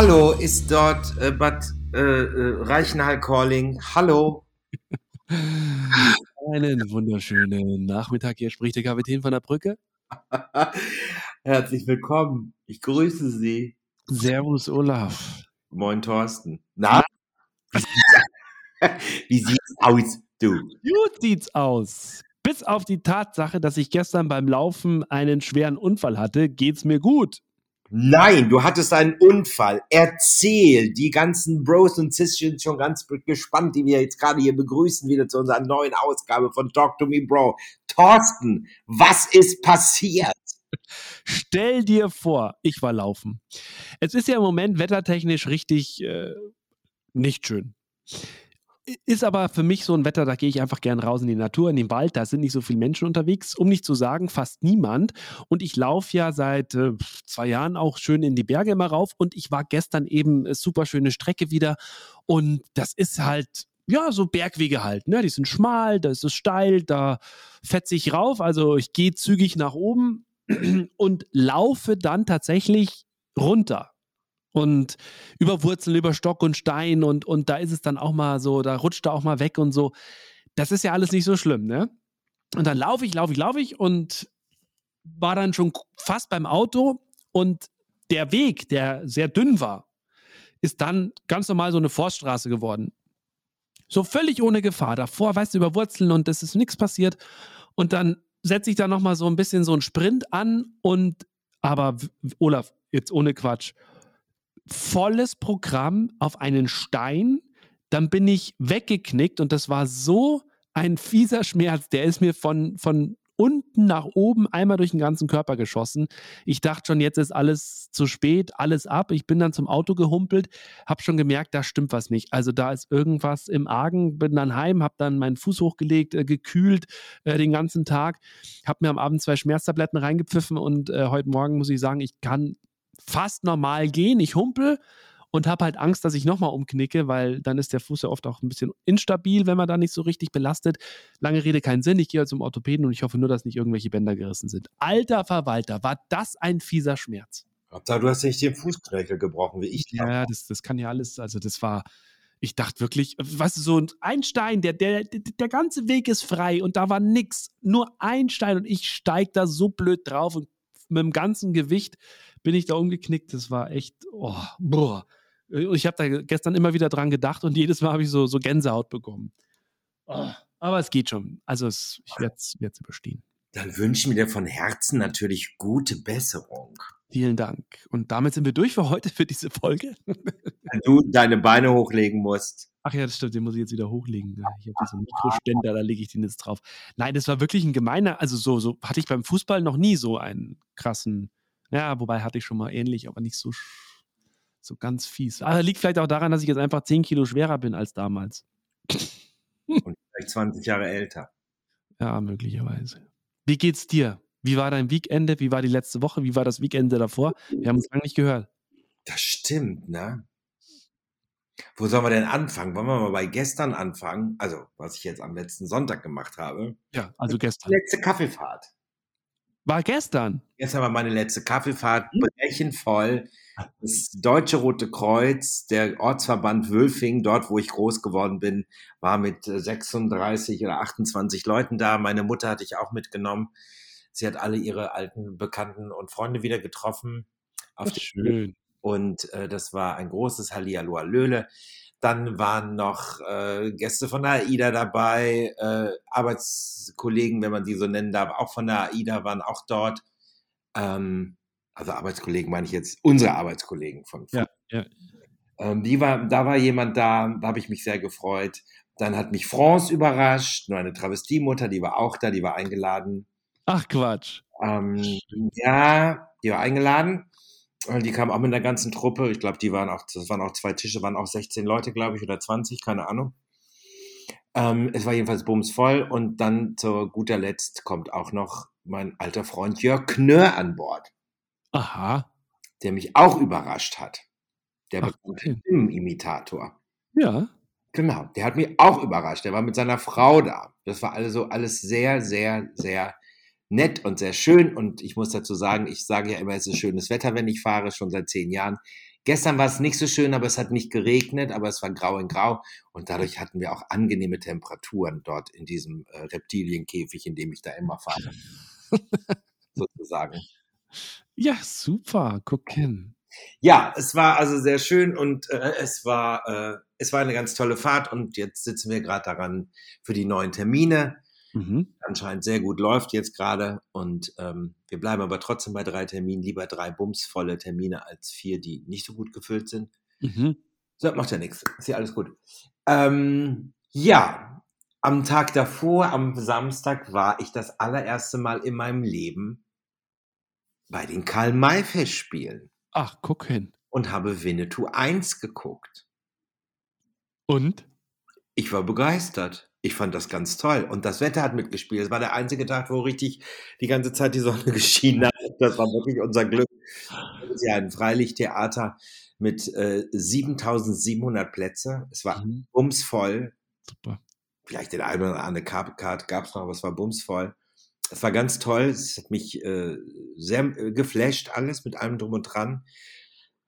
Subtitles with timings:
[0.00, 3.80] Hallo, ist dort äh, Bad äh, äh, Reichenhall calling?
[3.96, 4.46] Hallo.
[5.26, 8.38] Einen wunderschönen Nachmittag.
[8.38, 9.76] Hier spricht der Kapitän von der Brücke.
[11.42, 12.54] Herzlich willkommen.
[12.66, 13.76] Ich grüße Sie.
[14.06, 15.42] Servus, Olaf.
[15.70, 16.60] Moin, Thorsten.
[16.76, 17.02] Na?
[19.28, 20.60] Wie sieht's aus, du?
[20.60, 22.22] Gut sieht's aus.
[22.44, 27.00] Bis auf die Tatsache, dass ich gestern beim Laufen einen schweren Unfall hatte, geht's mir
[27.00, 27.40] gut.
[27.90, 29.82] Nein, du hattest einen Unfall.
[29.88, 30.92] Erzähl.
[30.92, 35.08] Die ganzen Bros und Sis sind schon ganz gespannt, die wir jetzt gerade hier begrüßen,
[35.08, 37.56] wieder zu unserer neuen Ausgabe von Talk to Me Bro.
[37.86, 40.32] Thorsten, was ist passiert?
[41.24, 43.40] Stell dir vor, ich war laufen.
[44.00, 46.34] Es ist ja im Moment wettertechnisch richtig äh,
[47.14, 47.74] nicht schön.
[49.04, 51.34] Ist aber für mich so ein Wetter, da gehe ich einfach gern raus in die
[51.34, 54.28] Natur, in den Wald, da sind nicht so viele Menschen unterwegs, um nicht zu sagen,
[54.28, 55.12] fast niemand.
[55.48, 56.92] Und ich laufe ja seit äh,
[57.26, 59.10] zwei Jahren auch schön in die Berge immer rauf.
[59.18, 61.76] Und ich war gestern eben äh, super schöne Strecke wieder.
[62.26, 65.22] Und das ist halt ja, so Bergwege halt, ne?
[65.22, 67.18] Die sind schmal, da ist es steil, da
[67.64, 70.26] fetze ich rauf, also ich gehe zügig nach oben
[70.98, 73.06] und laufe dann tatsächlich
[73.38, 73.90] runter
[74.58, 74.96] und
[75.38, 78.62] über Wurzeln, über Stock und Stein und, und da ist es dann auch mal so,
[78.62, 79.92] da rutscht er auch mal weg und so.
[80.54, 81.88] Das ist ja alles nicht so schlimm, ne?
[82.56, 84.28] Und dann laufe ich, laufe ich, laufe ich und
[85.04, 87.00] war dann schon fast beim Auto
[87.32, 87.66] und
[88.10, 89.88] der Weg, der sehr dünn war,
[90.60, 92.92] ist dann ganz normal so eine Forststraße geworden.
[93.88, 94.96] So völlig ohne Gefahr.
[94.96, 97.16] Davor, weißt du, über Wurzeln und es ist nichts passiert.
[97.74, 101.26] Und dann setze ich da nochmal so ein bisschen so einen Sprint an und,
[101.60, 101.96] aber
[102.38, 103.72] Olaf, jetzt ohne Quatsch,
[104.68, 107.40] volles Programm auf einen Stein.
[107.90, 110.42] Dann bin ich weggeknickt und das war so
[110.74, 111.88] ein fieser Schmerz.
[111.88, 116.08] Der ist mir von, von unten nach oben einmal durch den ganzen Körper geschossen.
[116.44, 119.12] Ich dachte schon, jetzt ist alles zu spät, alles ab.
[119.12, 120.48] Ich bin dann zum Auto gehumpelt,
[120.86, 122.32] habe schon gemerkt, da stimmt was nicht.
[122.32, 124.18] Also da ist irgendwas im Argen.
[124.18, 126.86] Bin dann heim, habe dann meinen Fuß hochgelegt, äh, gekühlt
[127.24, 128.18] äh, den ganzen Tag,
[128.66, 132.20] habe mir am Abend zwei Schmerztabletten reingepfiffen und äh, heute Morgen muss ich sagen, ich
[132.20, 132.56] kann
[132.98, 134.20] fast normal gehen.
[134.20, 134.78] Ich humpel
[135.30, 138.26] und habe halt Angst, dass ich nochmal umknicke, weil dann ist der Fuß ja oft
[138.26, 140.78] auch ein bisschen instabil, wenn man da nicht so richtig belastet.
[141.20, 141.98] Lange Rede, keinen Sinn.
[141.98, 144.68] Ich gehe halt zum Orthopäden und ich hoffe nur, dass nicht irgendwelche Bänder gerissen sind.
[144.78, 147.44] Alter Verwalter, war das ein fieser Schmerz.
[147.70, 149.84] Hauptsache, du hast nicht den Fußknöchel gebrochen, wie ich.
[149.90, 151.82] Ja, das, das kann ja alles, also das war,
[152.40, 156.62] ich dachte wirklich, weißt du, so ein Stein, der, der, der ganze Weg ist frei
[156.62, 160.48] und da war nix, nur ein Stein und ich steig da so blöd drauf und
[160.88, 161.96] mit dem ganzen Gewicht
[162.42, 163.32] bin ich da umgeknickt.
[163.34, 165.06] Das war echt, oh, boah.
[165.48, 168.38] Ich habe da gestern immer wieder dran gedacht und jedes Mal habe ich so, so
[168.38, 169.32] Gänsehaut bekommen.
[170.06, 171.40] Oh, aber es geht schon.
[171.46, 173.22] Also es, ich werde es überstehen.
[173.52, 176.74] Dann wünschen wir dir von Herzen natürlich gute Besserung.
[177.10, 177.64] Vielen Dank.
[177.90, 179.94] Und damit sind wir durch für heute, für diese Folge.
[180.06, 182.70] Wenn du deine Beine hochlegen musst.
[182.82, 184.32] Ach ja, das stimmt, den muss ich jetzt wieder hochlegen.
[184.60, 186.60] Ich habe so einen Mikroständer, da lege ich den jetzt drauf.
[186.96, 189.96] Nein, das war wirklich ein gemeiner, also so, so hatte ich beim Fußball noch nie
[189.96, 191.30] so einen krassen
[191.70, 193.50] ja, wobei hatte ich schon mal ähnlich, aber nicht so,
[194.60, 195.42] so ganz fies.
[195.42, 198.46] Aber liegt vielleicht auch daran, dass ich jetzt einfach 10 Kilo schwerer bin als damals.
[199.66, 201.30] Und vielleicht 20 Jahre älter.
[202.00, 203.06] Ja, möglicherweise.
[203.44, 204.20] Wie geht's dir?
[204.42, 205.38] Wie war dein Weekende?
[205.40, 206.22] Wie war die letzte Woche?
[206.22, 207.34] Wie war das Weekende davor?
[207.50, 208.48] Wir haben uns lange nicht gehört.
[209.04, 210.24] Das stimmt, ne?
[211.76, 212.74] Wo sollen wir denn anfangen?
[212.74, 214.36] Wollen wir mal bei gestern anfangen?
[214.38, 216.76] Also, was ich jetzt am letzten Sonntag gemacht habe.
[216.94, 217.70] Ja, also gestern.
[217.70, 218.66] Die letzte Kaffeefahrt.
[219.64, 220.40] War gestern.
[220.56, 222.20] Gestern war meine letzte Kaffeefahrt, hm?
[222.20, 223.28] brechenvoll.
[223.80, 228.66] Das Deutsche Rote Kreuz, der Ortsverband Wülfing, dort wo ich groß geworden bin,
[229.00, 231.98] war mit 36 oder 28 Leuten da.
[231.98, 233.48] Meine Mutter hatte ich auch mitgenommen.
[234.18, 237.26] Sie hat alle ihre alten Bekannten und Freunde wieder getroffen.
[237.76, 238.56] Auf schön.
[238.80, 241.46] Und äh, das war ein großes Hallihallo Löhle.
[242.00, 247.86] Dann waren noch äh, Gäste von der AIDA dabei, äh, Arbeitskollegen, wenn man die so
[247.86, 250.00] nennen darf, auch von der AIDA waren auch dort.
[250.76, 251.36] Ähm,
[251.74, 254.26] also Arbeitskollegen meine ich jetzt, unsere Arbeitskollegen von.
[254.26, 254.84] von ja, ja.
[255.58, 258.62] Ähm, die war, da war jemand da, da habe ich mich sehr gefreut.
[258.96, 263.27] Dann hat mich France überrascht, nur eine Travestiemutter, die war auch da, die war eingeladen.
[263.70, 264.40] Ach Quatsch.
[264.62, 265.20] Ähm,
[265.52, 267.30] ja, die war eingeladen.
[268.00, 269.30] Die kamen auch mit einer ganzen Truppe.
[269.30, 272.16] Ich glaube, die waren auch, das waren auch zwei Tische, waren auch 16 Leute, glaube
[272.16, 273.34] ich, oder 20, keine Ahnung.
[274.54, 279.44] Ähm, es war jedenfalls bumsvoll und dann zu guter Letzt kommt auch noch mein alter
[279.44, 281.12] Freund Jörg Knör an Bord.
[281.72, 282.32] Aha.
[282.82, 284.20] Der mich auch überrascht hat.
[284.92, 286.80] Der bekannte Stimmenimitator.
[287.12, 287.48] Ja.
[287.92, 289.44] Genau, der hat mich auch überrascht.
[289.44, 290.74] Der war mit seiner Frau da.
[290.86, 293.14] Das war also alles sehr, sehr, sehr
[293.68, 294.76] nett und sehr schön.
[294.76, 297.60] Und ich muss dazu sagen, ich sage ja immer, es ist schönes Wetter, wenn ich
[297.60, 298.78] fahre, schon seit zehn Jahren.
[299.24, 302.18] Gestern war es nicht so schön, aber es hat nicht geregnet, aber es war grau
[302.18, 302.62] in grau
[302.92, 307.60] und dadurch hatten wir auch angenehme Temperaturen dort in diesem äh, Reptilienkäfig, in dem ich
[307.60, 308.30] da immer fahre.
[309.74, 310.40] Sozusagen.
[311.34, 313.16] Ja, super, gucken.
[313.60, 317.54] Ja, es war also sehr schön und äh, es war äh, es war eine ganz
[317.54, 319.70] tolle Fahrt und jetzt sitzen wir gerade daran
[320.02, 321.18] für die neuen Termine.
[321.58, 321.94] Mhm.
[322.00, 326.42] Anscheinend sehr gut läuft jetzt gerade und ähm, wir bleiben aber trotzdem bei drei Terminen,
[326.42, 329.90] lieber drei bumsvolle Termine als vier, die nicht so gut gefüllt sind.
[330.20, 330.56] Mhm.
[330.98, 332.30] So, macht ja nichts, ist ja alles gut.
[332.86, 334.62] Ähm, ja,
[335.00, 339.64] am Tag davor, am Samstag, war ich das allererste Mal in meinem Leben
[340.88, 342.70] bei den Karl-May-Festspielen.
[342.92, 343.72] Ach, guck hin.
[343.90, 346.06] Und habe Winnetou 1 geguckt.
[347.46, 347.88] Und?
[348.54, 349.70] Ich war begeistert.
[349.80, 350.86] Ich fand das ganz toll.
[350.90, 352.02] Und das Wetter hat mitgespielt.
[352.02, 353.44] Es war der einzige Tag, wo richtig
[353.80, 355.34] die ganze Zeit die Sonne geschienen hat.
[355.60, 356.68] Das war wirklich unser Glück.
[357.40, 358.96] Das ist ja ein Freilichttheater
[359.38, 362.08] mit äh, 7700 Plätze.
[362.10, 362.66] Es war mhm.
[362.72, 363.52] bumsvoll.
[363.88, 364.20] Super.
[364.64, 367.54] Vielleicht den einen oder andere Karte gab es noch, aber es war bumsvoll.
[368.10, 368.82] Es war ganz toll.
[368.82, 369.96] Es hat mich äh,
[370.36, 372.84] sehr äh, geflasht, alles mit allem drum und dran.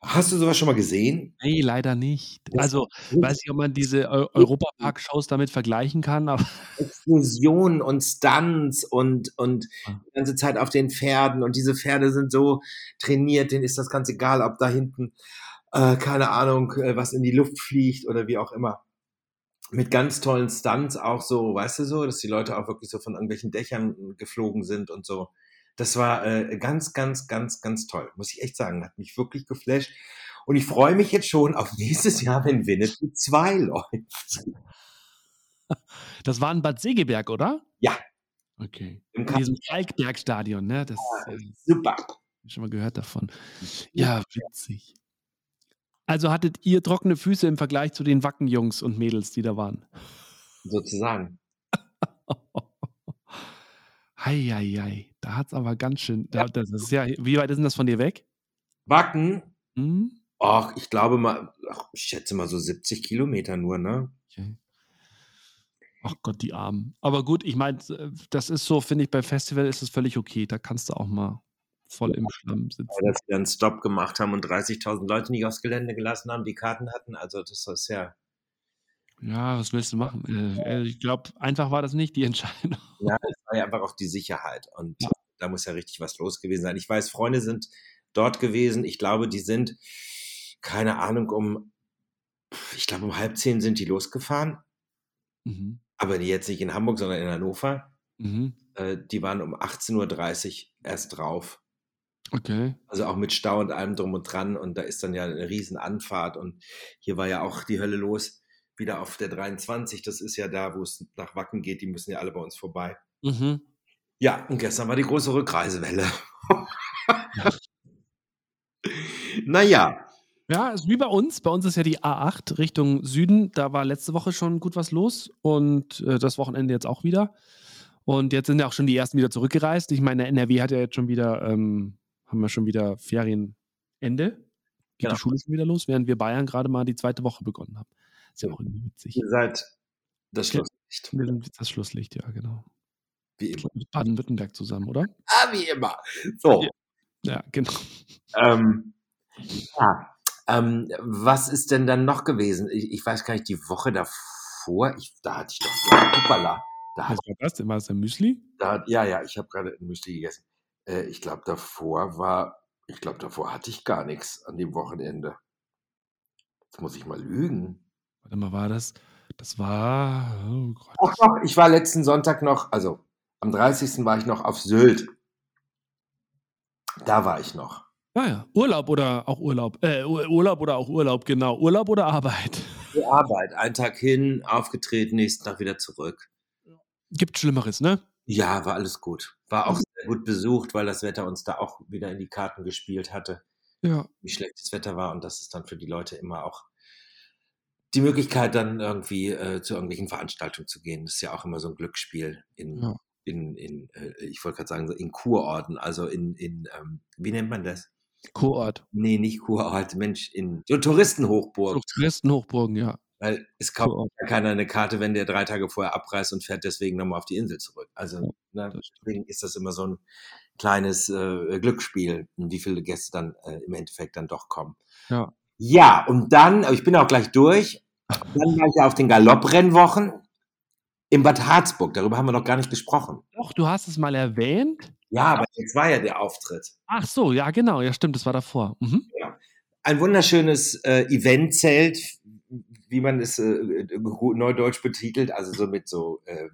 [0.03, 1.37] Hast du sowas schon mal gesehen?
[1.43, 2.41] Nee, leider nicht.
[2.57, 2.89] Also,
[3.21, 6.45] weiß nicht, ob man diese Eu Europapark-Shows damit vergleichen kann, aber
[6.77, 10.01] Explosionen und Stunts und und Ah.
[10.07, 12.61] die ganze Zeit auf den Pferden und diese Pferde sind so
[12.99, 15.13] trainiert, denen ist das ganz egal, ob da hinten,
[15.73, 18.83] äh, keine Ahnung, äh, was in die Luft fliegt oder wie auch immer.
[19.73, 22.99] Mit ganz tollen Stunts auch so, weißt du so, dass die Leute auch wirklich so
[23.01, 25.29] von irgendwelchen Dächern geflogen sind und so.
[25.77, 28.85] Das war äh, ganz, ganz, ganz, ganz toll, muss ich echt sagen.
[28.85, 29.91] Hat mich wirklich geflasht.
[30.47, 34.51] Und ich freue mich jetzt schon auf nächstes Jahr, wenn Winnetou 2 läuft.
[36.25, 37.61] Das war in Bad Segeberg, oder?
[37.79, 37.97] Ja.
[38.59, 39.03] Okay.
[39.13, 40.85] Im In diesem Kalkbergstadion, ne?
[40.85, 41.97] Das Ja, äh, super.
[42.43, 43.31] ich schon mal gehört davon.
[43.93, 44.95] Ja, witzig.
[46.07, 49.87] Also hattet ihr trockene Füße im Vergleich zu den Wacken-Jungs und Mädels, die da waren?
[50.65, 51.39] Sozusagen.
[54.25, 56.29] Heieiei, da hat's aber ganz schön.
[56.31, 58.25] Da, das ist ja, wie weit ist denn das von dir weg?
[58.87, 59.43] Wacken,
[59.77, 60.11] Hm?
[60.39, 64.11] ach, ich glaube mal, ach, ich schätze mal so 70 Kilometer nur, ne?
[64.31, 64.57] Okay.
[66.03, 66.97] Ach Gott, die Armen.
[67.03, 67.79] Aber gut, ich meine,
[68.31, 70.47] das ist so, finde ich, bei Festival ist es völlig okay.
[70.47, 71.43] Da kannst du auch mal
[71.89, 72.89] voll im Schlamm sitzen.
[72.89, 76.45] Weil dass wir dann Stopp gemacht haben und 30.000 Leute nicht aufs Gelände gelassen haben,
[76.45, 77.17] die Karten hatten.
[77.17, 78.15] Also das ist ja,
[79.23, 80.25] Ja, was willst du machen?
[80.59, 82.79] Äh, äh, ich glaube, einfach war das nicht die Entscheidung.
[83.01, 84.67] ja, es war ja einfach auch die Sicherheit.
[84.77, 85.11] Und Ja.
[85.39, 86.77] da muss ja richtig was los gewesen sein.
[86.77, 87.69] Ich weiß, Freunde sind
[88.13, 88.85] dort gewesen.
[88.85, 89.77] Ich glaube, die sind,
[90.63, 91.73] keine Ahnung, um,
[92.77, 94.59] ich glaube, um halb zehn sind die losgefahren.
[95.45, 95.81] Mhm.
[95.99, 97.95] Aber die jetzt nicht in Hamburg, sondern in Hannover.
[98.19, 98.55] Mhm.
[98.75, 101.61] Äh, die waren um 18.30 Uhr erst drauf.
[102.33, 102.75] Okay.
[102.87, 104.57] Also auch mit Stau und allem drum und dran.
[104.57, 106.37] Und da ist dann ja eine riesen Anfahrt.
[106.37, 106.63] Und
[107.01, 108.40] hier war ja auch die Hölle los.
[108.81, 110.03] Wieder auf der 23.
[110.03, 111.83] Das ist ja da, wo es nach Wacken geht.
[111.83, 112.97] Die müssen ja alle bei uns vorbei.
[113.23, 113.61] Mhm.
[114.19, 116.05] Ja, und gestern war die große Rückreisewelle.
[119.47, 120.07] naja,
[120.49, 121.41] Ja, ist wie bei uns.
[121.41, 123.53] Bei uns ist ja die A8 Richtung Süden.
[123.53, 127.35] Da war letzte Woche schon gut was los und äh, das Wochenende jetzt auch wieder.
[128.05, 129.93] Und jetzt sind ja auch schon die ersten wieder zurückgereist.
[129.93, 133.55] Ich meine, NRW hat ja jetzt schon wieder, ähm, haben wir schon wieder Ferienende.
[134.01, 134.39] Geht
[134.99, 135.15] Genau.
[135.15, 137.89] die Schule schon wieder los, während wir Bayern gerade mal die zweite Woche begonnen haben.
[138.33, 139.17] Ist ja auch irgendwie witzig.
[139.17, 139.65] ihr seid
[140.33, 140.49] das.
[140.49, 141.13] Schlusslicht.
[141.13, 142.65] Wir sind das Schlusslicht, ja, genau.
[143.39, 143.69] Wie immer.
[143.75, 145.07] Mit Baden-Württemberg zusammen, oder?
[145.27, 145.97] Ah, wie immer.
[146.39, 146.67] So,
[147.23, 147.43] Ja.
[147.53, 147.73] Genau.
[148.37, 148.95] ähm,
[149.79, 150.15] ja,
[150.47, 152.69] ähm, was ist denn dann noch gewesen?
[152.71, 156.63] Ich, ich weiß gar nicht, die Woche davor, ich, da hatte ich doch, ja, hoppala,
[156.97, 157.69] da Was war das denn?
[157.69, 158.43] War das der Müsli?
[158.59, 160.45] Da, ja, ja, ich habe gerade ein Müsli gegessen.
[160.87, 165.37] Äh, ich glaube, davor war, ich glaube, davor hatte ich gar nichts an dem Wochenende.
[166.65, 167.85] Jetzt muss ich mal lügen.
[168.31, 168.95] Warte mal, war das?
[169.37, 170.33] Das war.
[170.49, 170.97] Oh Gott.
[171.01, 173.01] Ach doch, ich war letzten Sonntag noch, also
[173.41, 174.05] am 30.
[174.05, 175.09] war ich noch auf Sylt.
[177.05, 177.85] Da war ich noch.
[178.15, 179.83] Ah ja, Urlaub oder auch Urlaub.
[179.83, 181.59] Äh, Ur- Urlaub oder auch Urlaub, genau.
[181.59, 182.61] Urlaub oder Arbeit.
[182.95, 186.29] Die Arbeit, einen Tag hin, aufgetreten, nächsten Tag wieder zurück.
[187.11, 188.01] Gibt Schlimmeres, ne?
[188.27, 189.37] Ja, war alles gut.
[189.49, 192.63] War auch sehr gut besucht, weil das Wetter uns da auch wieder in die Karten
[192.65, 193.43] gespielt hatte.
[193.83, 194.07] Ja.
[194.21, 196.65] wie schlechtes Wetter war und das ist dann für die Leute immer auch
[197.95, 201.07] die Möglichkeit, dann irgendwie äh, zu irgendwelchen Veranstaltungen zu gehen.
[201.07, 202.97] Das ist ja auch immer so ein Glücksspiel in, Ja.
[203.25, 207.51] in, in äh, ich wollte gerade sagen, in Kurorten, also in, in ähm, wie nennt
[207.51, 207.89] man das?
[208.35, 208.85] Kurort.
[208.93, 211.81] Nee, nicht Kurort, Mensch, in so Touristenhochburg.
[211.95, 212.99] Touristenhochburgen, ja.
[213.19, 214.13] Weil es kauft Kurort.
[214.21, 217.25] ja keiner eine Karte, wenn der drei Tage vorher abreist und fährt deswegen nochmal auf
[217.27, 217.89] die Insel zurück.
[217.95, 218.19] Also
[218.53, 219.99] Ja, ne, deswegen ist das immer so ein
[220.59, 224.77] kleines äh, Glücksspiel, wie viele Gäste dann äh, im Endeffekt dann doch kommen.
[225.09, 225.33] Ja.
[225.63, 230.15] Ja, und dann, ich bin auch gleich durch, dann war ich ja auf den Galopprennwochen
[231.11, 231.93] im Bad Harzburg.
[231.93, 233.23] Darüber haben wir noch gar nicht gesprochen.
[233.37, 234.91] Doch, du hast es mal erwähnt.
[235.11, 236.67] Ja, aber jetzt war ja der Auftritt.
[236.87, 237.83] Ach so, ja, genau.
[237.83, 238.79] Ja, stimmt, das war davor.
[238.81, 239.05] Mhm.
[239.21, 239.37] Ja.
[239.83, 241.99] Ein wunderschönes äh, Eventzelt,
[242.89, 243.61] wie man es äh,
[243.99, 246.49] neudeutsch betitelt, also so mit so, äh,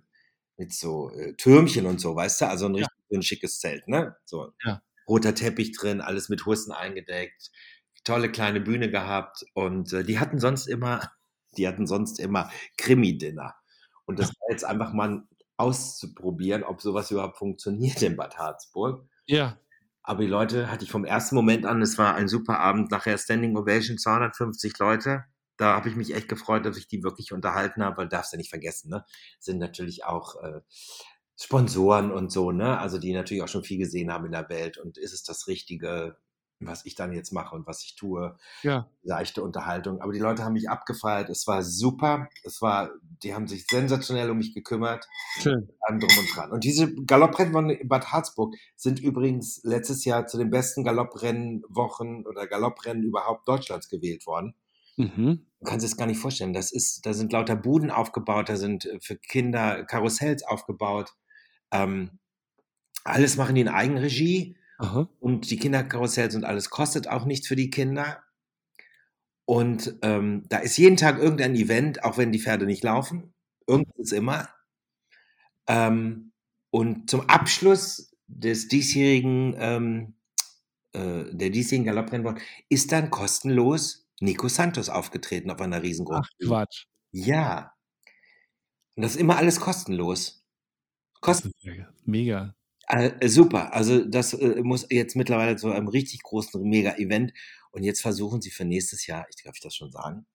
[0.56, 2.48] mit so äh, Türmchen und so, weißt du?
[2.48, 3.18] Also ein richtig ja.
[3.18, 4.16] ein schickes Zelt, ne?
[4.24, 4.82] So ja.
[5.08, 7.52] roter Teppich drin, alles mit Hussen eingedeckt,
[8.06, 11.00] tolle kleine Bühne gehabt und äh, die hatten sonst immer,
[11.58, 13.54] die hatten sonst immer Krimi-Dinner.
[14.06, 15.24] Und das war jetzt einfach mal
[15.56, 19.08] auszuprobieren, ob sowas überhaupt funktioniert in Bad Harzburg.
[19.26, 19.58] Ja.
[20.02, 23.18] Aber die Leute hatte ich vom ersten Moment an, es war ein super Abend, nachher
[23.18, 25.24] Standing Ovation, 250 Leute.
[25.56, 28.36] Da habe ich mich echt gefreut, dass ich die wirklich unterhalten habe, weil darfst du
[28.36, 29.04] nicht vergessen, ne?
[29.40, 30.60] Sind natürlich auch äh,
[31.36, 32.78] Sponsoren und so, ne?
[32.78, 35.48] Also die natürlich auch schon viel gesehen haben in der Welt und ist es das
[35.48, 36.18] Richtige?
[36.60, 38.36] Was ich dann jetzt mache und was ich tue.
[38.62, 38.88] Ja.
[39.02, 40.00] Leichte Unterhaltung.
[40.00, 41.28] Aber die Leute haben mich abgefeiert.
[41.28, 42.28] Es war super.
[42.44, 42.90] Es war,
[43.22, 45.06] die haben sich sensationell um mich gekümmert.
[45.38, 45.68] Schön.
[45.80, 46.52] Allem drum und dran.
[46.52, 52.46] Und diese Galopprennwochen in Bad Harzburg sind übrigens letztes Jahr zu den besten Galopprennwochen oder
[52.46, 54.54] Galopprennen überhaupt Deutschlands gewählt worden.
[54.96, 55.46] Mhm.
[55.60, 56.54] Du kannst es gar nicht vorstellen.
[56.54, 61.12] Das ist, da sind lauter Buden aufgebaut, da sind äh, für Kinder Karussells aufgebaut.
[61.70, 62.18] Ähm,
[63.04, 65.08] alles machen die in Eigenregie Aha.
[65.20, 68.22] Und die Kinderkarussells und alles kostet auch nichts für die Kinder.
[69.44, 73.32] Und ähm, da ist jeden Tag irgendein Event, auch wenn die Pferde nicht laufen.
[73.66, 74.48] Irgendwas immer.
[75.68, 76.32] Ähm,
[76.70, 80.14] und zum Abschluss des diesjährigen, ähm,
[80.92, 86.86] äh, der diesjährigen Galopprennwoche ist dann kostenlos Nico Santos aufgetreten auf einer riesengroßen Ach, Quatsch.
[87.12, 87.72] Ja.
[88.94, 90.44] Und das ist immer alles kostenlos.
[91.20, 91.54] Kostenlos.
[92.04, 92.54] Mega.
[92.88, 93.72] Äh, super.
[93.72, 97.32] Also das äh, muss jetzt mittlerweile zu einem richtig großen Mega-Event.
[97.70, 100.26] Und jetzt versuchen sie für nächstes Jahr, ich darf ich das schon sagen?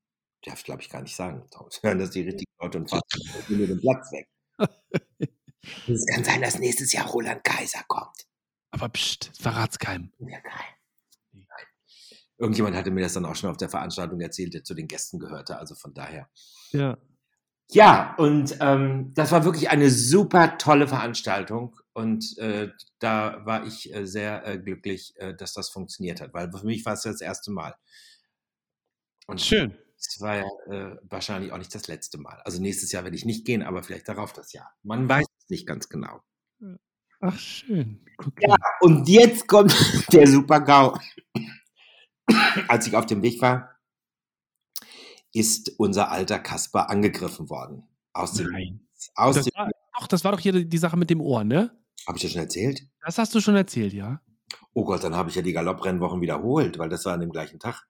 [0.44, 1.48] Darf ich, glaube ich, gar nicht sagen.
[1.82, 3.02] Hören das die richtigen Leute und fahren
[3.50, 4.28] mir den Platz weg.
[5.88, 8.28] es kann sein, dass nächstes Jahr Roland Kaiser kommt.
[8.72, 10.12] Aber pst, verrat's keinem.
[10.20, 10.82] Ja, kein.
[12.38, 15.20] Irgendjemand hatte mir das dann auch schon auf der Veranstaltung erzählt, der zu den Gästen
[15.20, 15.58] gehörte.
[15.58, 16.28] Also von daher.
[16.72, 16.98] Ja.
[17.74, 21.78] Ja, und ähm, das war wirklich eine super tolle Veranstaltung.
[21.94, 26.52] Und äh, da war ich äh, sehr äh, glücklich, äh, dass das funktioniert hat, weil
[26.52, 27.76] für mich war es das erste Mal.
[29.28, 29.78] Und schön.
[29.98, 32.42] Es war ja äh, wahrscheinlich auch nicht das letzte Mal.
[32.44, 34.74] Also nächstes Jahr werde ich nicht gehen, aber vielleicht darauf das Jahr.
[34.84, 36.22] Man weiß es nicht ganz genau.
[37.22, 38.04] Ach, schön.
[38.18, 38.48] Okay.
[38.48, 39.74] Ja, und jetzt kommt
[40.12, 40.98] der Super-GAU.
[42.68, 43.71] Als ich auf dem Weg war,
[45.34, 47.84] ist unser alter Kasper angegriffen worden.
[48.14, 48.88] Aus dem, Nein.
[49.16, 49.70] Aus das dem, war,
[50.00, 51.72] doch, das war doch hier die Sache mit dem Ohr, ne?
[52.08, 52.88] Habe ich das schon erzählt?
[53.06, 54.22] Das hast du schon erzählt, ja.
[54.74, 57.60] Oh Gott, dann habe ich ja die Galopprennwochen wiederholt, weil das war an dem gleichen
[57.60, 57.88] Tag.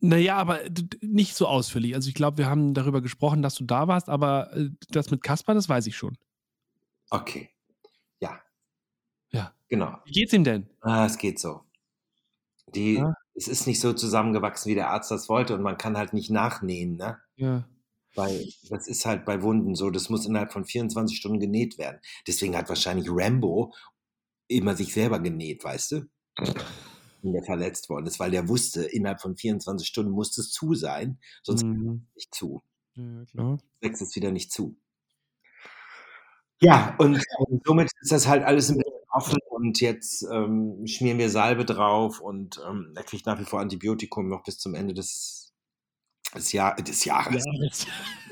[0.00, 0.60] Naja, aber
[1.00, 1.94] nicht so ausführlich.
[1.94, 5.22] Also ich glaube, wir haben darüber gesprochen, dass du da warst, aber äh, das mit
[5.22, 6.18] Kaspar, das weiß ich schon.
[7.10, 7.50] Okay.
[8.18, 8.40] Ja.
[9.30, 9.54] Ja.
[9.68, 9.98] Genau.
[10.04, 10.68] Wie geht's ihm denn?
[10.80, 11.62] Ah, es geht so.
[12.74, 13.14] Die, ja.
[13.34, 16.30] Es ist nicht so zusammengewachsen, wie der Arzt das wollte und man kann halt nicht
[16.30, 17.18] nachnähen, ne?
[17.36, 17.66] Ja.
[18.14, 21.98] Weil das ist halt bei Wunden so, das muss innerhalb von 24 Stunden genäht werden.
[22.26, 23.72] Deswegen hat wahrscheinlich Rambo
[24.48, 26.02] immer sich selber genäht, weißt du?
[27.22, 30.74] Wenn der verletzt worden ist, weil der wusste, innerhalb von 24 Stunden muss es zu
[30.74, 32.08] sein, sonst mhm.
[32.14, 32.62] nicht zu.
[32.94, 33.58] Ja, klar.
[33.80, 34.76] Wächst es wieder nicht zu.
[36.60, 41.18] Ja, und, und, somit ist das halt alles ein bisschen offen und jetzt ähm, schmieren
[41.18, 44.94] wir Salbe drauf und ähm, er kriegt nach wie vor Antibiotikum noch bis zum Ende
[44.94, 45.42] des
[46.34, 47.44] des, Jahr, des Jahres.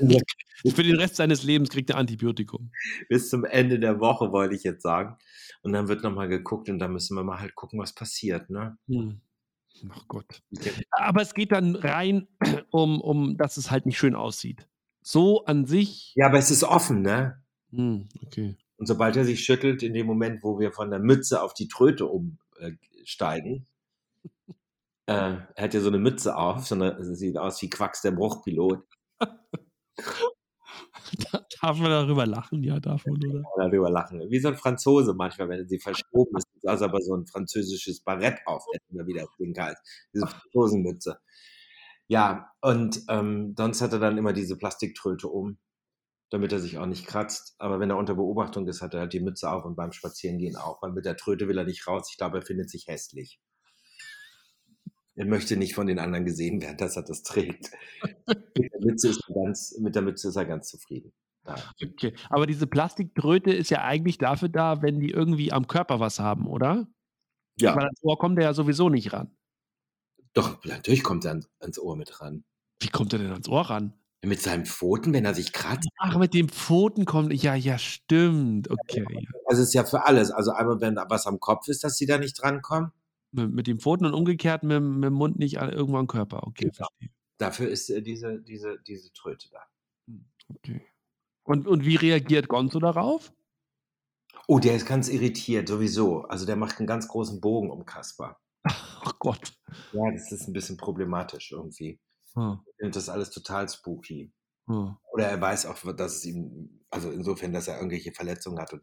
[0.01, 0.21] Ja.
[0.75, 2.71] Für den Rest seines Lebens kriegt er Antibiotikum.
[3.09, 5.17] Bis zum Ende der Woche, wollte ich jetzt sagen.
[5.63, 8.51] Und dann wird nochmal geguckt und dann müssen wir mal halt gucken, was passiert.
[8.51, 8.77] Ne?
[8.87, 9.21] Hm.
[9.91, 10.43] Ach Gott.
[10.91, 12.29] Aber es geht dann rein
[12.71, 14.69] um, um, dass es halt nicht schön aussieht.
[15.03, 16.13] So an sich.
[16.17, 17.43] Ja, aber es ist offen, ne?
[17.71, 18.57] Hm, okay.
[18.81, 21.69] Und sobald er sich schüttelt, in dem Moment, wo wir von der Mütze auf die
[21.69, 23.67] Tröte umsteigen,
[25.05, 28.83] äh, er hat ja so eine Mütze auf, sondern sieht aus wie Quacks der Bruchpilot.
[31.61, 32.63] darf man darüber lachen?
[32.63, 33.43] Ja, darf man, oder?
[33.59, 34.19] Ja, darüber lachen.
[34.31, 38.39] Wie so ein Franzose manchmal, wenn sie verschoben ist, saß aber so ein französisches Barett
[38.47, 39.55] auf, immer wieder Ding
[40.15, 41.19] Diese Franzosenmütze.
[42.07, 45.59] Ja, und ähm, sonst hat er dann immer diese Plastiktröte um,
[46.31, 47.55] damit er sich auch nicht kratzt.
[47.59, 50.57] Aber wenn er unter Beobachtung ist, hat er halt die Mütze auf und beim Spazierengehen
[50.57, 52.09] auch, weil mit der Tröte will er nicht raus.
[52.11, 53.41] Ich glaube, er findet sich hässlich.
[55.17, 57.71] Er möchte nicht von den anderen gesehen werden, dass er das trägt.
[58.27, 61.13] mit, der Mütze ist er ganz, mit der Mütze ist er ganz zufrieden.
[61.47, 61.57] Ja.
[61.83, 66.21] Okay, aber diese Plastiktröte ist ja eigentlich dafür da, wenn die irgendwie am Körper was
[66.21, 66.87] haben, oder?
[67.59, 67.75] Ja.
[67.75, 69.37] Weil das Ohr kommt er ja sowieso nicht ran.
[70.33, 72.45] Doch, natürlich kommt er ans Ohr mit ran.
[72.81, 74.00] Wie kommt er denn ans Ohr ran?
[74.23, 75.89] Mit seinen Pfoten, wenn er sich kratzt.
[75.97, 77.33] Ach, mit den Pfoten kommt.
[77.43, 78.71] Ja, ja, stimmt.
[78.71, 79.05] Okay.
[79.47, 80.31] Also es ist ja für alles.
[80.31, 82.93] Also einmal, wenn was am Kopf ist, dass sie da nicht drankommen.
[83.33, 86.47] Mit, mit den Pfoten und umgekehrt mit, mit, dem Mund nicht irgendwo am Körper.
[86.47, 86.75] Okay, genau.
[86.75, 87.11] verstehe.
[87.39, 89.61] Dafür ist äh, diese, diese, diese Tröte da.
[90.07, 90.83] Hm, okay.
[91.45, 93.33] Und, und wie reagiert Gonzo darauf?
[94.47, 96.23] Oh, der ist ganz irritiert, sowieso.
[96.23, 98.41] Also der macht einen ganz großen Bogen um Kaspar.
[98.65, 99.55] Ach Gott.
[99.93, 101.99] Ja, das ist ein bisschen problematisch irgendwie.
[102.35, 102.61] Hm.
[102.81, 104.33] Und das ist alles total spooky.
[104.67, 104.97] Hm.
[105.13, 108.83] Oder er weiß auch, dass es ihm, also insofern, dass er irgendwelche Verletzungen hat und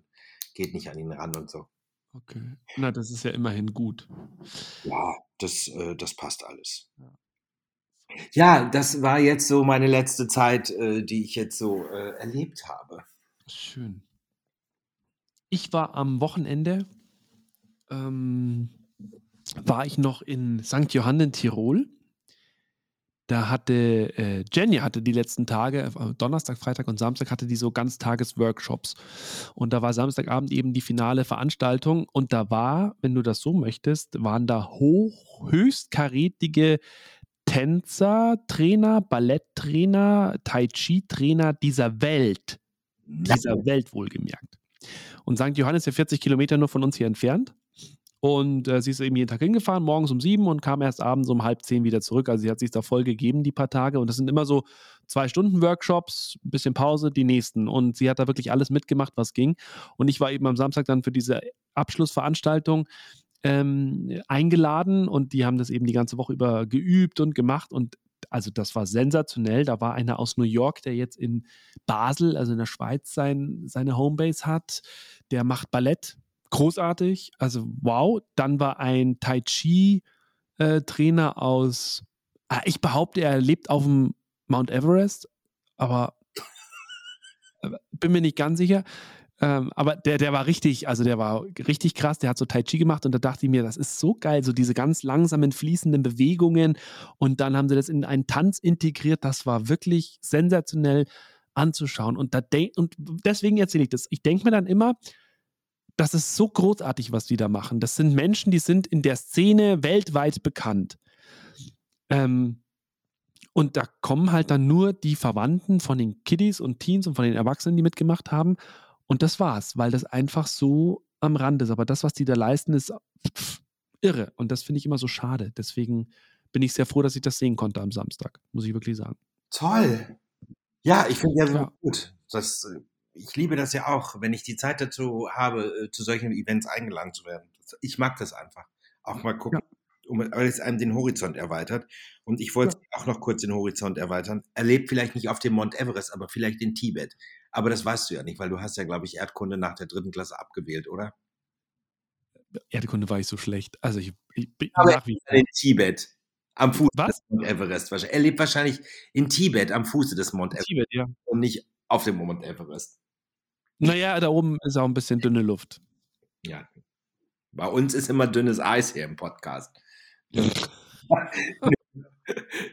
[0.54, 1.68] geht nicht an ihn ran und so.
[2.14, 2.42] Okay.
[2.78, 4.08] Na, das ist ja immerhin gut.
[4.84, 6.92] Ja, das, äh, das passt alles.
[6.98, 7.14] Ja.
[8.34, 8.70] ja.
[8.70, 13.04] das war jetzt so meine letzte Zeit, äh, die ich jetzt so äh, erlebt habe.
[13.48, 14.04] Schön.
[15.50, 16.88] Ich war am Wochenende,
[17.90, 18.70] ähm,
[19.64, 20.94] war ich noch in St.
[20.94, 21.88] Johann in Tirol
[23.28, 23.74] da hatte
[24.18, 28.96] äh, Jenny hatte die letzten Tage, äh, Donnerstag, Freitag und Samstag hatte die so Ganztages-Workshops.
[29.54, 33.54] Und da war Samstagabend eben die finale Veranstaltung und da war, wenn du das so
[33.54, 36.80] möchtest, waren da hoch, höchstkarätige
[37.46, 42.60] Tänzer, Trainer, Balletttrainer, Tai Chi-Trainer dieser Welt.
[43.06, 44.58] Dieser Welt wohlgemerkt.
[45.24, 45.58] Und St.
[45.58, 47.54] Johannes ist ja 40 Kilometer nur von uns hier entfernt.
[48.36, 51.30] Und äh, sie ist eben jeden Tag hingefahren, morgens um sieben und kam erst abends
[51.30, 52.28] um halb zehn wieder zurück.
[52.30, 54.00] Also sie hat sich da voll gegeben, die paar Tage.
[54.00, 54.64] Und das sind immer so
[55.06, 57.68] zwei Stunden Workshops, ein bisschen Pause, die nächsten.
[57.68, 59.56] Und sie hat da wirklich alles mitgemacht, was ging.
[59.96, 61.40] Und ich war eben am Samstag dann für diese
[61.74, 62.88] Abschlussveranstaltung
[63.44, 67.72] ähm, eingeladen und die haben das eben die ganze Woche über geübt und gemacht.
[67.72, 67.96] Und
[68.30, 69.64] also das war sensationell.
[69.64, 71.46] Da war einer aus New York, der jetzt in
[71.86, 74.82] Basel, also in der Schweiz, sein, seine Homebase hat.
[75.32, 76.18] Der macht Ballett
[76.50, 78.22] großartig, also wow.
[78.36, 82.04] Dann war ein Tai Chi-Trainer äh, aus,
[82.50, 84.16] ah, ich behaupte, er lebt auf dem
[84.48, 85.30] Mount Everest,
[85.78, 86.16] aber
[87.92, 88.84] bin mir nicht ganz sicher.
[89.40, 92.64] Ähm, aber der, der war richtig, also der war richtig krass, der hat so Tai
[92.64, 95.52] Chi gemacht und da dachte ich mir, das ist so geil, so diese ganz langsamen,
[95.52, 96.76] fließenden Bewegungen
[97.20, 101.06] und dann haben sie das in einen Tanz integriert, das war wirklich sensationell
[101.54, 102.42] anzuschauen und, da
[102.78, 104.08] und deswegen erzähle ich das.
[104.10, 104.96] Ich denke mir dann immer,
[105.98, 107.80] das ist so großartig, was die da machen.
[107.80, 110.98] Das sind Menschen, die sind in der Szene weltweit bekannt.
[112.10, 112.62] Ähm,
[113.54, 117.26] und da kommen halt dann nur die Verwandten von den Kiddies und Teens und von
[117.26, 118.56] den Erwachsenen, die mitgemacht haben.
[119.08, 121.72] Und das war's, weil das einfach so am Rand ist.
[121.72, 122.94] Aber das, was die da leisten, ist
[123.36, 123.62] pff,
[124.02, 124.32] irre.
[124.36, 125.52] Und das finde ich immer so schade.
[125.58, 126.10] Deswegen
[126.52, 129.18] bin ich sehr froh, dass ich das sehen konnte am Samstag, muss ich wirklich sagen.
[129.50, 130.18] Toll.
[130.84, 131.72] Ja, ich finde ja ja.
[131.82, 132.14] gut.
[132.30, 132.80] Das äh,
[133.18, 136.68] ich liebe das ja auch, wenn ich die Zeit dazu habe, äh, zu solchen Events
[136.68, 137.50] eingeladen zu werden.
[137.82, 138.66] Ich mag das einfach.
[139.04, 140.10] Auch mal gucken, ja.
[140.10, 141.86] um, weil es einem den Horizont erweitert.
[142.24, 143.00] Und ich wollte ja.
[143.00, 144.44] auch noch kurz den Horizont erweitern.
[144.54, 147.16] Erlebt vielleicht nicht auf dem Mount Everest, aber vielleicht in Tibet.
[147.52, 149.88] Aber das weißt du ja nicht, weil du hast ja, glaube ich, Erdkunde nach der
[149.88, 151.14] dritten Klasse abgewählt, oder?
[152.70, 153.78] Erdkunde war ich so schlecht.
[153.82, 156.10] Also ich, ich bin aber in Tibet.
[156.56, 157.08] Am Fuße Was?
[157.08, 157.92] des Mount Everest.
[157.92, 158.80] Er lebt wahrscheinlich
[159.14, 160.68] in Tibet, am Fuße des Mount Everest.
[160.68, 161.06] Tibet, ja.
[161.26, 163.00] Und nicht auf dem Mount Everest.
[163.80, 165.82] Naja, da oben ist auch ein bisschen dünne Luft.
[166.46, 166.68] Ja.
[167.52, 169.76] Bei uns ist immer dünnes Eis hier im Podcast.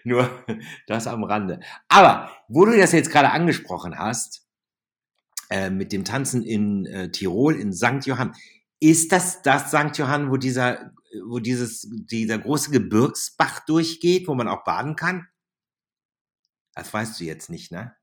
[0.04, 0.44] Nur
[0.86, 1.60] das am Rande.
[1.88, 4.46] Aber wo du das jetzt gerade angesprochen hast,
[5.50, 8.06] äh, mit dem Tanzen in äh, Tirol, in St.
[8.06, 8.34] Johann,
[8.80, 9.96] ist das das St.
[9.96, 10.92] Johann, wo dieser,
[11.26, 15.28] wo dieses, dieser große Gebirgsbach durchgeht, wo man auch baden kann?
[16.74, 17.94] Das weißt du jetzt nicht, ne?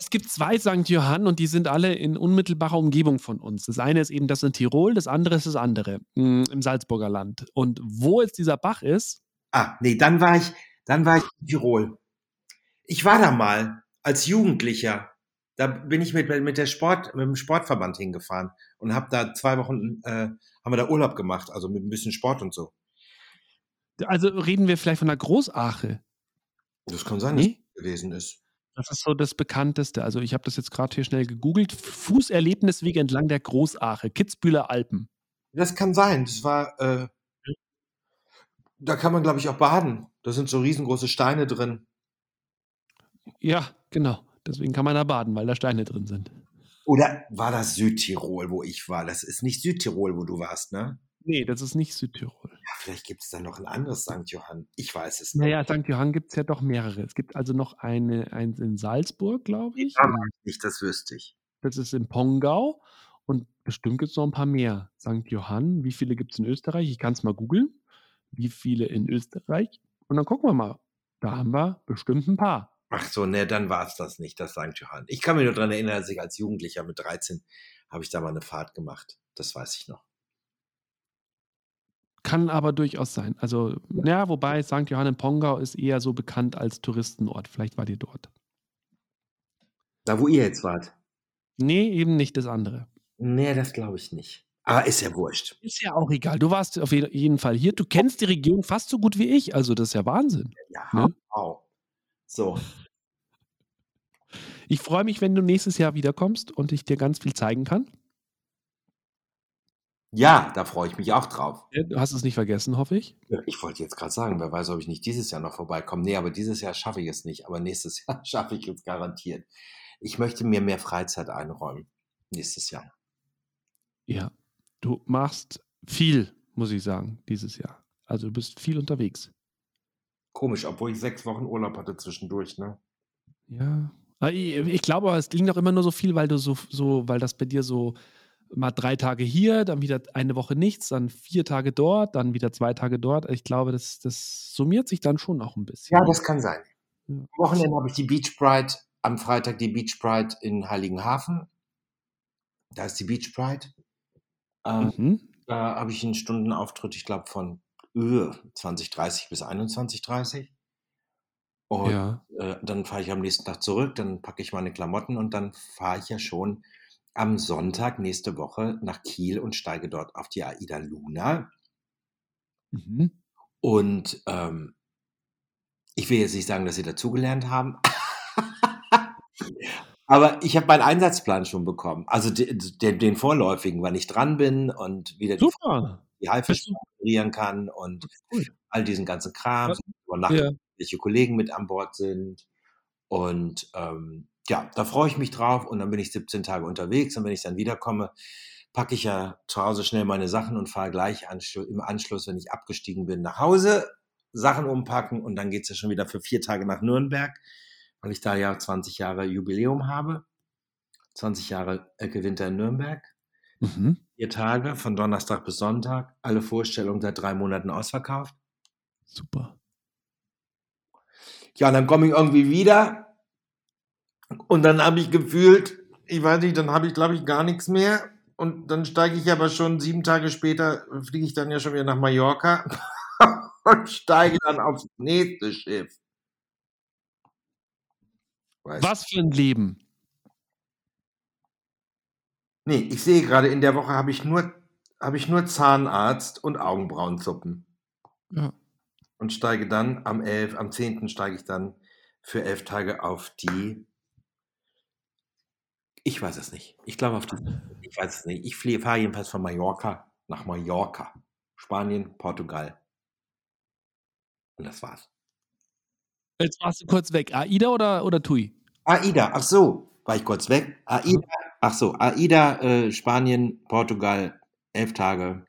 [0.00, 0.88] Es gibt zwei St.
[0.88, 3.66] Johann und die sind alle in unmittelbarer Umgebung von uns.
[3.66, 7.08] Das eine ist eben das in Tirol, das andere ist das andere mh, im Salzburger
[7.08, 7.46] Land.
[7.52, 9.22] Und wo jetzt dieser Bach ist?
[9.50, 10.52] Ah, nee, dann war ich,
[10.84, 11.98] dann war ich in Tirol.
[12.84, 15.10] Ich war da mal als Jugendlicher.
[15.56, 19.58] Da bin ich mit, mit der Sport, mit dem Sportverband hingefahren und habe da zwei
[19.58, 22.72] Wochen, äh, haben wir da Urlaub gemacht, also mit ein bisschen Sport und so.
[24.06, 26.00] Also reden wir vielleicht von der Großache.
[26.86, 27.42] Das kann sein, nee?
[27.42, 28.47] dass es gewesen ist.
[28.78, 30.04] Das ist so das Bekannteste.
[30.04, 31.72] Also ich habe das jetzt gerade hier schnell gegoogelt.
[31.72, 35.08] Fußerlebnisweg entlang der Großache, Kitzbühler Alpen.
[35.52, 36.26] Das kann sein.
[36.26, 37.08] Das war, äh,
[38.78, 40.06] da kann man, glaube ich, auch baden.
[40.22, 41.88] Da sind so riesengroße Steine drin.
[43.40, 44.24] Ja, genau.
[44.46, 46.30] Deswegen kann man da baden, weil da Steine drin sind.
[46.84, 49.04] Oder war das Südtirol, wo ich war?
[49.04, 51.00] Das ist nicht Südtirol, wo du warst, ne?
[51.28, 52.50] Nee, das ist nicht Südtirol.
[52.50, 54.22] Ja, vielleicht gibt es da noch ein anderes St.
[54.30, 54.66] Johann.
[54.76, 55.42] Ich weiß es nicht.
[55.42, 55.86] Naja, St.
[55.86, 57.02] Johann gibt es ja doch mehrere.
[57.02, 59.94] Es gibt also noch eine, eins in Salzburg, glaube ich.
[59.94, 60.10] Ja,
[60.44, 61.36] nicht, das wüsste ich.
[61.60, 62.80] Das ist in Pongau.
[63.26, 64.90] Und bestimmt gibt es noch ein paar mehr.
[64.98, 65.26] St.
[65.26, 66.88] Johann, wie viele gibt es in Österreich?
[66.90, 67.78] Ich kann es mal googeln.
[68.30, 69.82] Wie viele in Österreich?
[70.06, 70.80] Und dann gucken wir mal.
[71.20, 72.74] Da haben wir bestimmt ein paar.
[72.88, 74.72] Ach so, ne, dann war es das nicht, das St.
[74.76, 75.04] Johann.
[75.08, 77.44] Ich kann mich nur daran erinnern, dass ich als Jugendlicher mit 13
[77.90, 79.18] habe ich da mal eine Fahrt gemacht.
[79.34, 80.08] Das weiß ich noch.
[82.28, 83.34] Kann aber durchaus sein.
[83.38, 84.90] Also, ja, wobei St.
[84.90, 87.48] Johann in Pongau ist eher so bekannt als Touristenort.
[87.48, 88.28] Vielleicht wart ihr dort.
[90.04, 90.92] Da, wo ihr jetzt wart?
[91.56, 92.86] Nee, eben nicht das andere.
[93.16, 94.46] Nee, das glaube ich nicht.
[94.62, 95.56] Aber ist ja wurscht.
[95.62, 96.38] Ist ja auch egal.
[96.38, 97.72] Du warst auf jeden Fall hier.
[97.72, 99.54] Du kennst die Region fast so gut wie ich.
[99.54, 100.52] Also, das ist ja Wahnsinn.
[100.68, 101.14] Ja, ne?
[101.34, 101.60] wow.
[102.26, 102.58] So.
[104.68, 107.86] Ich freue mich, wenn du nächstes Jahr wiederkommst und ich dir ganz viel zeigen kann.
[110.10, 111.66] Ja, da freue ich mich auch drauf.
[111.70, 113.16] Du hast es nicht vergessen, hoffe ich.
[113.46, 116.02] Ich wollte jetzt gerade sagen, wer weiß, ob ich nicht dieses Jahr noch vorbeikomme.
[116.02, 117.46] Nee, aber dieses Jahr schaffe ich es nicht.
[117.46, 119.46] Aber nächstes Jahr schaffe ich es garantiert.
[120.00, 121.88] Ich möchte mir mehr Freizeit einräumen.
[122.30, 122.90] Nächstes Jahr.
[124.06, 124.30] Ja,
[124.80, 127.84] du machst viel, muss ich sagen, dieses Jahr.
[128.06, 129.30] Also du bist viel unterwegs.
[130.32, 132.78] Komisch, obwohl ich sechs Wochen Urlaub hatte zwischendurch, ne?
[133.48, 133.90] Ja.
[134.30, 137.20] Ich, ich glaube, es klingt auch immer nur so viel, weil du so, so, weil
[137.20, 137.94] das bei dir so
[138.54, 142.52] mal drei Tage hier, dann wieder eine Woche nichts, dann vier Tage dort, dann wieder
[142.52, 143.30] zwei Tage dort.
[143.30, 145.96] Ich glaube, das, das summiert sich dann schon auch ein bisschen.
[145.96, 146.60] Ja, das kann sein.
[147.08, 151.48] Am Wochenende habe ich die Beach Pride, am Freitag die Beach Pride in Heiligenhafen.
[152.74, 153.66] Da ist die Beach Pride.
[154.66, 155.28] Ähm, mhm.
[155.46, 157.60] Da habe ich einen Stundenauftritt, ich glaube, von
[157.94, 160.48] öh, 2030 bis 21.30
[161.68, 162.24] und ja.
[162.38, 165.52] äh, dann fahre ich am nächsten Tag zurück, dann packe ich meine Klamotten und dann
[165.52, 166.64] fahre ich ja schon
[167.18, 171.50] am Sonntag nächste Woche nach Kiel und steige dort auf die Aida Luna.
[172.70, 173.22] Mhm.
[173.60, 174.76] Und ähm,
[175.96, 177.76] ich will jetzt nicht sagen, dass sie dazugelernt haben.
[180.06, 182.04] Aber ich habe meinen Einsatzplan schon bekommen.
[182.06, 186.06] Also den, den, den, vorläufigen, wann ich dran bin und wieder Super.
[186.20, 188.46] die, die Haifisch operieren kann und cool.
[188.70, 189.74] all diesen ganzen Kram,
[190.30, 190.50] ja.
[190.76, 192.46] welche Kollegen mit an Bord sind.
[193.08, 197.16] Und ähm, ja, da freue ich mich drauf und dann bin ich 17 Tage unterwegs
[197.16, 198.10] und wenn ich dann wiederkomme,
[198.72, 202.52] packe ich ja zu Hause schnell meine Sachen und fahre gleich im Anschluss, wenn ich
[202.52, 203.88] abgestiegen bin, nach Hause,
[204.32, 207.36] Sachen umpacken und dann geht es ja schon wieder für vier Tage nach Nürnberg,
[208.00, 210.24] weil ich da ja 20 Jahre Jubiläum habe.
[211.14, 213.02] 20 Jahre Ecke Winter in Nürnberg.
[213.58, 213.98] Mhm.
[214.14, 218.36] Vier Tage von Donnerstag bis Sonntag, alle Vorstellungen seit drei Monaten ausverkauft.
[219.04, 219.58] Super.
[221.56, 223.07] Ja, und dann komme ich irgendwie wieder
[224.48, 227.68] und dann habe ich gefühlt, ich weiß nicht, dann habe ich, glaube ich, gar nichts
[227.68, 228.10] mehr.
[228.36, 231.84] Und dann steige ich aber schon sieben Tage später, fliege ich dann ja schon wieder
[231.84, 232.64] nach Mallorca
[233.64, 235.92] und steige dann aufs nächste Schiff.
[238.62, 239.80] Weißt Was für ein Leben.
[242.64, 244.52] Nee, ich sehe gerade, in der Woche habe ich nur,
[245.00, 247.64] habe ich nur Zahnarzt und Augenbrauenzuppen.
[248.30, 248.52] Ja.
[249.16, 251.08] Und steige dann am 11., am 10.
[251.08, 251.74] steige ich dann
[252.20, 253.87] für elf Tage auf die
[256.08, 256.74] ich weiß es nicht.
[256.86, 257.36] Ich glaube auf die.
[257.82, 258.44] Ich weiß es nicht.
[258.44, 261.14] Ich fahre jedenfalls von Mallorca nach Mallorca.
[261.56, 262.80] Spanien, Portugal.
[264.56, 265.08] Und das war's.
[266.40, 267.34] Jetzt warst du kurz weg.
[267.34, 268.54] AIDA oder, oder TUI?
[268.84, 270.80] AIDA, ach so, war ich kurz weg.
[270.86, 271.28] AIDA,
[271.60, 274.40] ach so, AIDA, äh, Spanien, Portugal,
[274.72, 275.44] elf Tage.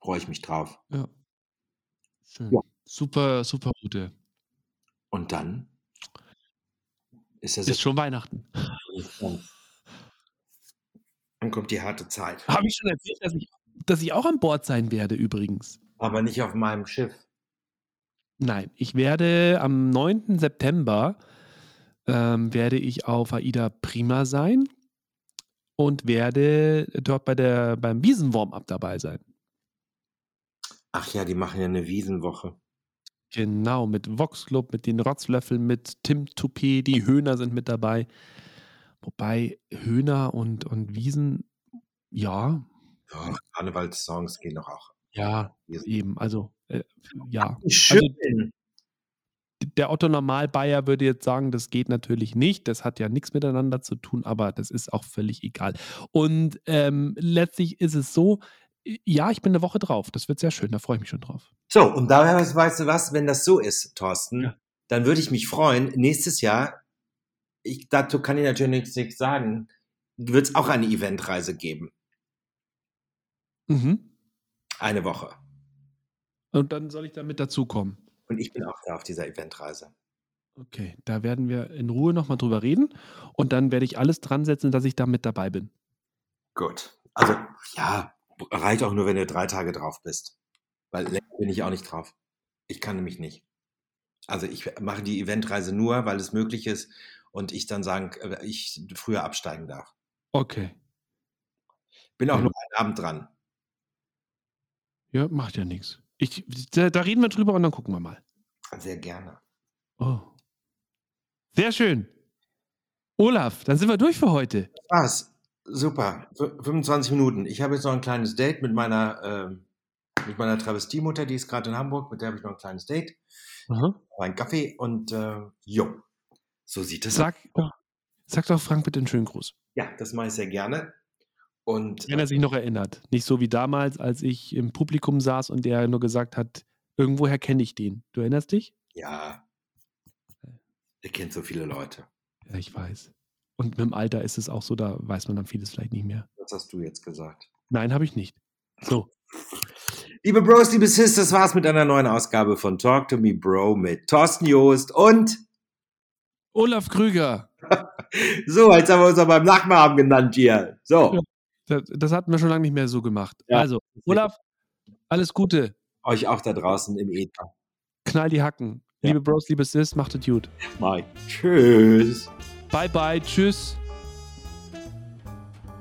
[0.00, 0.78] Freue ich mich drauf.
[0.90, 1.08] Ja.
[2.26, 2.52] Schön.
[2.52, 2.60] Ja.
[2.84, 4.12] Super, super Route.
[5.08, 5.68] Und dann
[7.40, 8.46] ist, ist schon Weihnachten.
[11.50, 12.46] Dann kommt die harte Zeit.
[12.48, 13.48] Habe ich schon erzählt, dass ich,
[13.86, 15.80] dass ich auch an Bord sein werde, übrigens.
[15.98, 17.12] Aber nicht auf meinem Schiff.
[18.38, 20.38] Nein, ich werde am 9.
[20.38, 21.18] September
[22.06, 24.68] ähm, werde ich auf Aida Prima sein
[25.76, 29.18] und werde dort bei der, beim Wiesenwarm-Up dabei sein.
[30.92, 32.54] Ach ja, die machen ja eine Wiesenwoche.
[33.32, 38.06] Genau, mit Vox Club, mit den Rotzlöffeln, mit Tim Toupet, die Höhner sind mit dabei.
[39.02, 41.50] Wobei Höhner und, und Wiesen,
[42.10, 42.64] ja.
[43.12, 44.92] Ja, Karnevalssongs gehen doch auch.
[45.12, 46.18] Ja, eben.
[46.18, 46.84] Also, äh,
[47.28, 47.58] ja.
[47.66, 48.14] Schön.
[48.22, 48.50] Also,
[49.76, 52.68] der Otto Normalbayer würde jetzt sagen, das geht natürlich nicht.
[52.68, 55.74] Das hat ja nichts miteinander zu tun, aber das ist auch völlig egal.
[56.12, 58.40] Und ähm, letztlich ist es so,
[58.84, 60.10] ja, ich bin eine Woche drauf.
[60.10, 60.70] Das wird sehr schön.
[60.70, 61.50] Da freue ich mich schon drauf.
[61.68, 64.56] So, und daher weißt du was, wenn das so ist, Thorsten, ja.
[64.88, 66.79] dann würde ich mich freuen, nächstes Jahr
[67.62, 69.68] ich, dazu kann ich natürlich nichts sagen,
[70.16, 71.92] wird es auch eine Eventreise geben.
[73.66, 74.16] Mhm.
[74.78, 75.34] Eine Woche.
[76.52, 78.10] Und dann soll ich damit dazukommen.
[78.28, 79.94] Und ich bin auch da auf dieser Eventreise.
[80.56, 82.92] Okay, da werden wir in Ruhe nochmal drüber reden
[83.34, 85.70] und dann werde ich alles dran setzen, dass ich da mit dabei bin.
[86.54, 86.98] Gut.
[87.14, 87.34] Also,
[87.76, 88.14] ja,
[88.50, 90.38] reicht auch nur, wenn du drei Tage drauf bist.
[90.90, 92.14] Weil länger bin ich auch nicht drauf.
[92.66, 93.44] Ich kann nämlich nicht.
[94.26, 96.92] Also ich mache die Eventreise nur, weil es möglich ist
[97.30, 99.94] und ich dann sagen, äh, ich früher absteigen darf.
[100.32, 100.74] Okay.
[102.18, 102.42] Bin auch ja.
[102.42, 103.28] noch einen Abend dran.
[105.12, 105.98] Ja, macht ja nichts.
[106.18, 108.22] Ich, da, da, reden wir drüber und dann gucken wir mal.
[108.78, 109.40] Sehr gerne.
[109.98, 110.20] Oh.
[111.56, 112.08] Sehr schön.
[113.16, 114.70] Olaf, dann sind wir durch für heute.
[114.88, 115.34] Was?
[115.64, 116.28] Super.
[116.36, 117.46] 25 Minuten.
[117.46, 121.48] Ich habe jetzt noch ein kleines Date mit meiner, äh, mit meiner Travestiemutter, die ist
[121.48, 123.16] gerade in Hamburg, mit der habe ich noch ein kleines Date.
[123.68, 123.94] Mhm.
[124.18, 126.02] Ein Kaffee und äh, jo.
[126.70, 127.72] So sieht es sag, aus.
[128.26, 129.54] Sag doch Frank bitte einen schönen Gruß.
[129.74, 130.94] Ja, das mache ich sehr gerne.
[131.64, 133.02] Und, Wenn er sich noch erinnert.
[133.10, 136.64] Nicht so wie damals, als ich im Publikum saß und der nur gesagt hat,
[136.96, 138.04] irgendwoher kenne ich den.
[138.12, 138.72] Du erinnerst dich?
[138.94, 139.44] Ja.
[141.02, 142.06] Er kennt so viele Leute.
[142.48, 143.12] Ja, ich weiß.
[143.56, 146.06] Und mit dem Alter ist es auch so, da weiß man dann vieles vielleicht nicht
[146.06, 146.28] mehr.
[146.36, 147.50] Was hast du jetzt gesagt?
[147.68, 148.36] Nein, habe ich nicht.
[148.80, 149.10] So.
[150.22, 153.74] Liebe Bros, liebe Sis, das war's mit einer neuen Ausgabe von Talk to Me Bro
[153.74, 155.49] mit Thorsten Joost und
[156.52, 157.48] Olaf Krüger.
[158.46, 160.78] so, jetzt haben wir uns aber beim Nachnamen genannt hier.
[160.82, 161.20] So.
[161.66, 163.36] Das, das hatten wir schon lange nicht mehr so gemacht.
[163.46, 163.58] Ja.
[163.58, 164.36] Also, Olaf,
[165.08, 165.74] alles Gute.
[166.02, 167.54] Euch auch da draußen im Äther.
[168.04, 168.82] Knall die Hacken.
[169.02, 169.08] Ja.
[169.08, 170.48] Liebe Bros, liebe Sis, macht es gut.
[170.78, 171.04] Bye.
[171.28, 172.28] Tschüss.
[172.70, 173.20] Bye, bye.
[173.20, 173.76] Tschüss.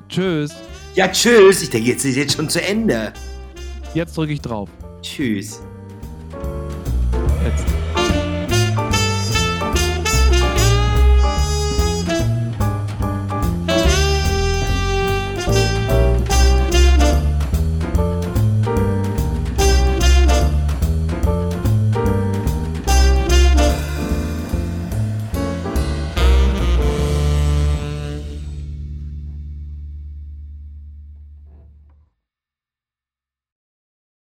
[0.08, 0.56] Tschüss.
[0.96, 1.64] Ja, tschüss.
[1.64, 3.14] Ich denke, jetzt ist jetzt schon zu Ende.
[3.94, 4.70] Jetzt drücke ich drauf.
[5.02, 5.62] Tschüss.
[7.44, 7.79] Jetzt.